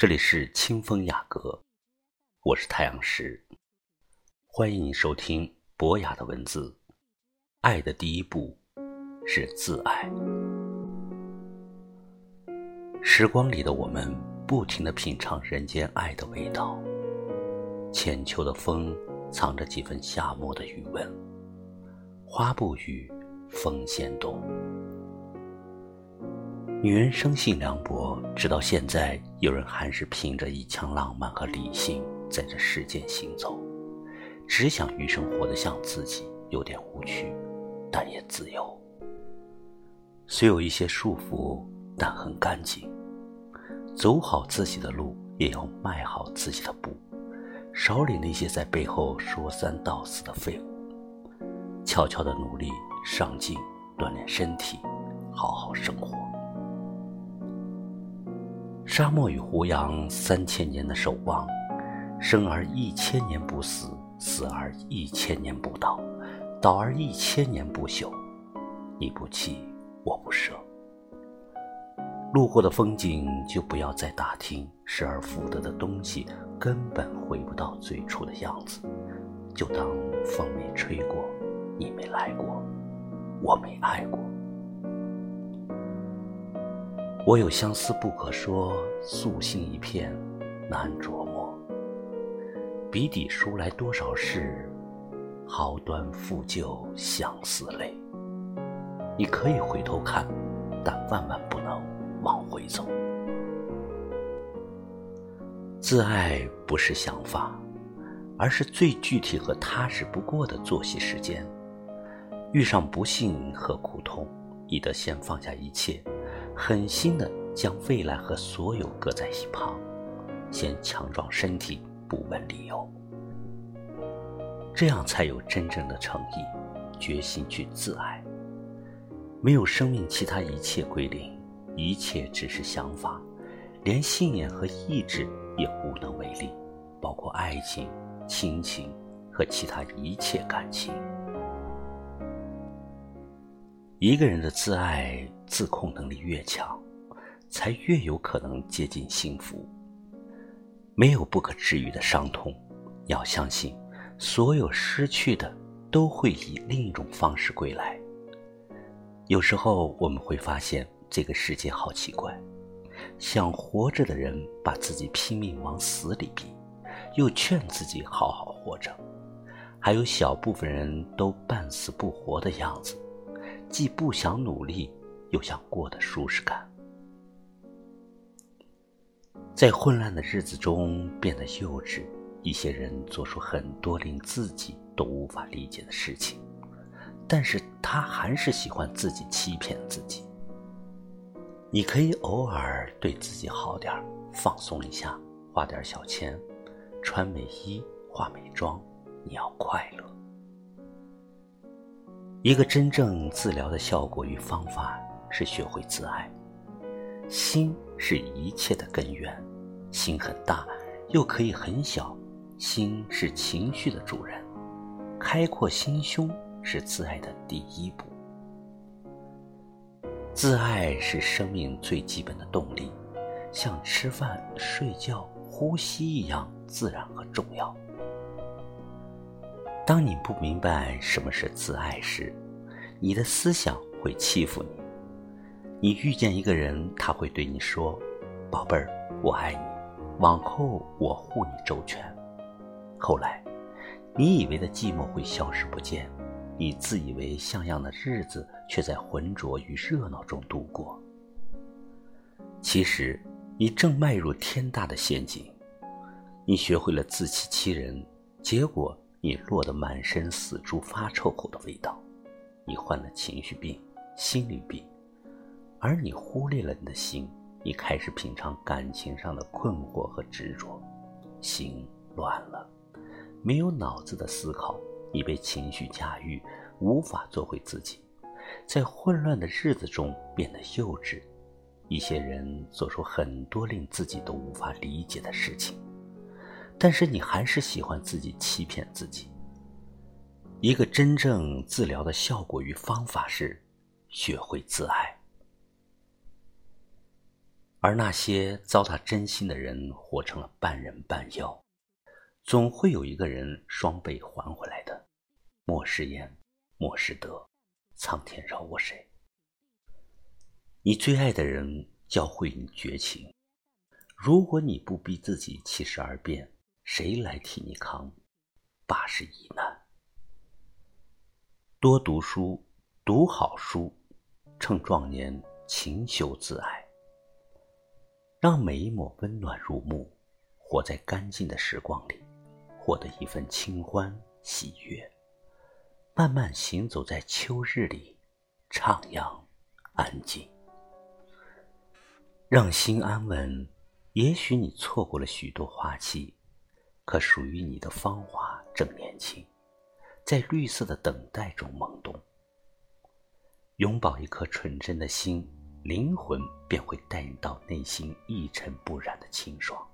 [0.00, 1.62] 这里是清风雅阁，
[2.42, 3.44] 我是太阳石，
[4.46, 6.74] 欢迎你收听博雅的文字。
[7.60, 8.58] 爱的第一步
[9.26, 10.10] 是自爱。
[13.02, 14.10] 时光里的我们，
[14.46, 16.82] 不停的品尝人间爱的味道。
[17.92, 18.96] 浅秋的风，
[19.30, 21.06] 藏着几分夏末的余温。
[22.24, 23.12] 花不语，
[23.50, 24.42] 风先动。
[26.82, 33.60] 女人生性凉薄，直到现在，有人还是凭着一腔浪漫和理性，在这世间行走，
[34.48, 37.34] 只想余生活得像自己，有点无趣，
[37.92, 38.74] 但也自由。
[40.26, 41.62] 虽有一些束缚，
[41.98, 42.90] 但很干净。
[43.94, 46.96] 走好自己的路，也要迈好自己的步，
[47.74, 52.70] 少理那些在背后说三道四的废物，悄悄的努力
[53.04, 53.58] 上进，
[53.98, 54.78] 锻炼身体，
[55.30, 56.16] 好好生活。
[58.90, 61.46] 沙漠与胡杨三千年的守望，
[62.18, 63.88] 生而一千年不死，
[64.18, 66.00] 死而一千年不倒，
[66.60, 68.10] 倒而一千年不朽。
[68.98, 69.64] 你不弃，
[70.02, 70.54] 我不舍。
[72.34, 76.26] 路过的风景就不要再打听，失而复得的东西
[76.58, 78.82] 根本回不到最初的样子。
[79.54, 79.86] 就当
[80.24, 81.24] 风没吹过，
[81.78, 82.60] 你没来过，
[83.40, 84.18] 我没爱过。
[87.26, 90.10] 我有相思不可说，素心一片
[90.70, 91.54] 难琢磨。
[92.90, 94.66] 笔底书来多少事，
[95.46, 97.94] 毫端复旧相思泪。
[99.18, 100.26] 你可以回头看，
[100.82, 101.80] 但万万不能
[102.22, 102.86] 往回走。
[105.78, 107.60] 自爱不是想法，
[108.38, 111.46] 而是最具体和踏实不过的作息时间。
[112.52, 114.26] 遇上不幸和苦痛，
[114.66, 116.02] 你得先放下一切。
[116.62, 119.80] 狠心的将未来和所有搁在一旁，
[120.50, 122.86] 先强壮身体，不问理由，
[124.74, 128.22] 这样才有真正的诚意，决心去自爱。
[129.40, 131.32] 没有生命，其他一切归零，
[131.76, 133.18] 一切只是想法，
[133.84, 136.50] 连信念和意志也无能为力，
[137.00, 137.88] 包括爱情、
[138.28, 138.92] 亲情
[139.32, 140.92] 和其他一切感情。
[144.00, 146.80] 一个人的自爱、自控能力越强，
[147.50, 149.68] 才越有可能接近幸福。
[150.94, 152.50] 没有不可治愈的伤痛，
[153.08, 153.76] 要相信，
[154.16, 155.54] 所有失去的
[155.90, 158.00] 都会以另一种方式归来。
[159.26, 162.34] 有时候我们会发现，这个世界好奇怪：
[163.18, 164.34] 想活着的人
[164.64, 166.46] 把自己拼命往死里逼，
[167.16, 168.92] 又劝自己好好活着；
[169.78, 172.96] 还有小部分人都半死不活的样子。
[173.70, 174.90] 既不想努力，
[175.30, 176.68] 又想过得舒适感，
[179.54, 182.04] 在混乱的日子中变得幼稚。
[182.42, 186.40] 一些人做出很多令自己都无法理解的事情，
[187.28, 190.24] 但是他还是喜欢自己欺骗自己。
[191.70, 193.92] 你可以偶尔对自己好点
[194.32, 195.20] 放松一下，
[195.52, 196.40] 花点小钱，
[197.02, 198.82] 穿美衣，化美妆，
[199.22, 200.02] 你要快乐。
[202.42, 206.30] 一个真正治疗的效果与方法是学会自爱。
[207.28, 209.36] 心是一切的根源，
[209.92, 210.66] 心很大，
[211.08, 212.16] 又可以很小。
[212.56, 214.42] 心是情绪的主人，
[215.18, 216.30] 开阔心胸
[216.62, 218.06] 是自爱的第一步。
[220.32, 222.90] 自爱是生命最基本的动力，
[223.52, 227.74] 像吃饭、睡觉、呼吸一样自然和重要。
[229.90, 232.32] 当你不明白什么是自爱时，
[233.00, 234.68] 你的思想会欺负你。
[235.80, 237.98] 你遇见一个人，他会对你说
[238.52, 238.88] ：“宝贝儿，
[239.20, 239.58] 我爱你，
[240.20, 242.00] 往后我护你周全。”
[243.00, 243.42] 后来，
[244.16, 246.08] 你以为的寂寞会消失不见，
[246.56, 251.02] 你自以为像样的日子却在浑浊与热闹中度过。
[252.62, 253.20] 其实，
[253.58, 255.52] 你正迈入天大的陷阱。
[256.44, 258.06] 你学会了自欺欺人，
[258.40, 258.96] 结果。
[259.22, 262.00] 你落得满身死猪发臭后的味道，
[262.64, 263.78] 你患了情绪病、
[264.16, 264.82] 心理病，
[265.78, 267.28] 而你忽略了你的心，
[267.62, 270.80] 你开始品尝感情上的困惑和执着，
[271.42, 271.86] 心
[272.16, 272.66] 乱了，
[273.42, 274.80] 没有脑子的思考，
[275.12, 276.42] 你被情绪驾驭，
[276.78, 278.00] 无法做回自己，
[278.64, 281.22] 在混乱的日子中变得幼稚，
[281.88, 285.78] 一些人做出很多令自己都无法理解的事情。
[286.82, 289.30] 但是你还是喜欢自己欺骗自己。
[290.62, 293.62] 一个真正治疗的效果与方法是，
[294.08, 295.14] 学会自爱。
[297.80, 301.62] 而那些糟蹋真心的人，活成了半人半妖。
[302.44, 305.06] 总会有一个人双倍还回来的。
[305.66, 306.34] 莫失言，
[306.78, 307.46] 莫失德，
[307.94, 309.06] 苍天饶我谁？
[310.80, 313.30] 你最爱的人教会你绝情，
[314.16, 316.49] 如果你不逼自己七十二变，
[316.92, 318.10] 谁来替你扛
[318.84, 319.80] 八十一难？
[321.78, 322.60] 多读书，
[323.04, 323.96] 读好书，
[324.58, 326.84] 趁壮年勤修自爱，
[328.40, 330.12] 让每一抹温暖入目，
[330.58, 332.20] 活在干净的时光里，
[332.76, 334.12] 获得一份清欢
[334.42, 335.08] 喜悦。
[336.16, 338.18] 慢慢行走在秋日里，
[338.68, 339.40] 徜徉
[339.92, 340.50] 安静，
[342.48, 343.68] 让心安稳。
[344.14, 346.34] 也许你错过了许多花期，
[347.04, 349.44] 可属于你的芳华正年轻，
[350.24, 352.14] 在绿色的等待中懵懂。
[353.76, 355.48] 拥抱一颗纯真的心，
[355.82, 359.86] 灵魂便会带你到内心一尘不染的清爽。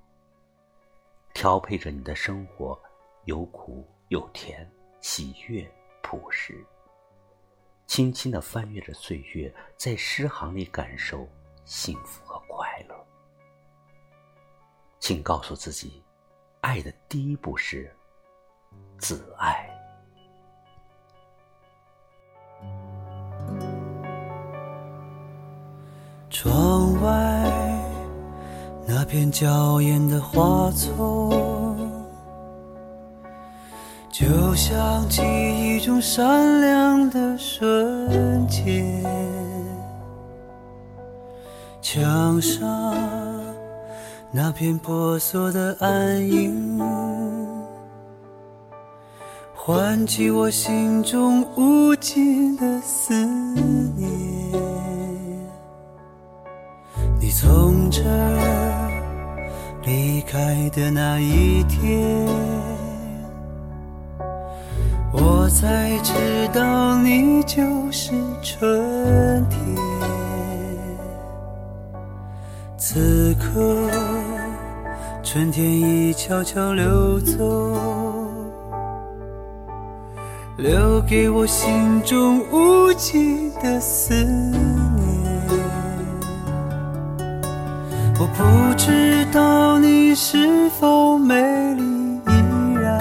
[1.33, 2.79] 调配着你的生活，
[3.25, 4.71] 有苦有甜，
[5.01, 5.71] 喜悦。
[6.09, 6.65] 朴实，
[7.89, 11.29] 轻轻的翻阅着岁月，在诗行里感受
[11.65, 12.95] 幸福和快乐。
[15.01, 16.01] 请告诉自己，
[16.67, 17.89] 爱的第一步是
[18.99, 19.71] 自爱。
[26.29, 27.81] 窗外
[28.85, 31.89] 那片娇艳的花丛。
[34.11, 34.27] 就
[34.57, 39.05] 像记忆中闪亮的瞬间，
[41.81, 42.93] 墙上
[44.37, 46.79] 那片婆娑的暗影，
[49.55, 53.15] 唤起我心中无尽的思
[53.97, 54.11] 念。
[57.19, 58.91] 你从这儿
[59.87, 62.29] 离开的那一天。
[65.15, 66.13] 我才知
[66.53, 68.13] 道你就是
[68.43, 69.59] 春天。
[72.77, 73.89] 此刻，
[75.37, 77.79] 春天已悄悄溜走，
[80.57, 84.59] 留给我心中无尽的思念。
[88.19, 91.35] 我不知道你是否美
[91.75, 92.99] 丽依然。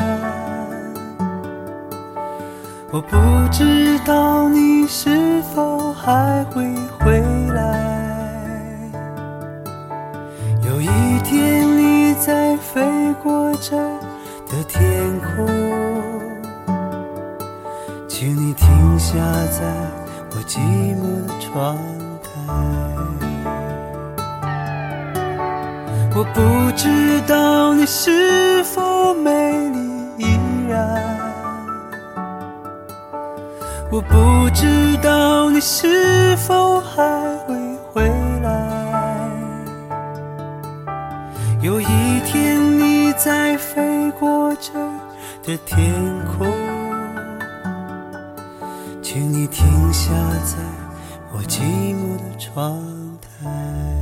[2.91, 3.15] 我不
[3.49, 6.65] 知道你是否还会
[6.99, 7.23] 回
[13.57, 15.47] 的天空，
[18.07, 19.15] 请你停下
[19.47, 19.61] 在
[20.31, 20.59] 我寂
[20.97, 21.77] 寞的窗
[22.21, 22.29] 台。
[26.15, 29.79] 我不知道你是否美丽
[30.17, 30.37] 依
[30.69, 31.15] 然。
[33.91, 37.55] 我不知道你是否还会
[43.25, 44.72] 在飞过这
[45.42, 45.92] 的天
[46.38, 46.48] 空，
[49.01, 50.12] 请你停下
[50.44, 50.57] 在
[51.33, 51.60] 我寂
[51.95, 52.80] 寞的窗
[53.19, 53.94] 台。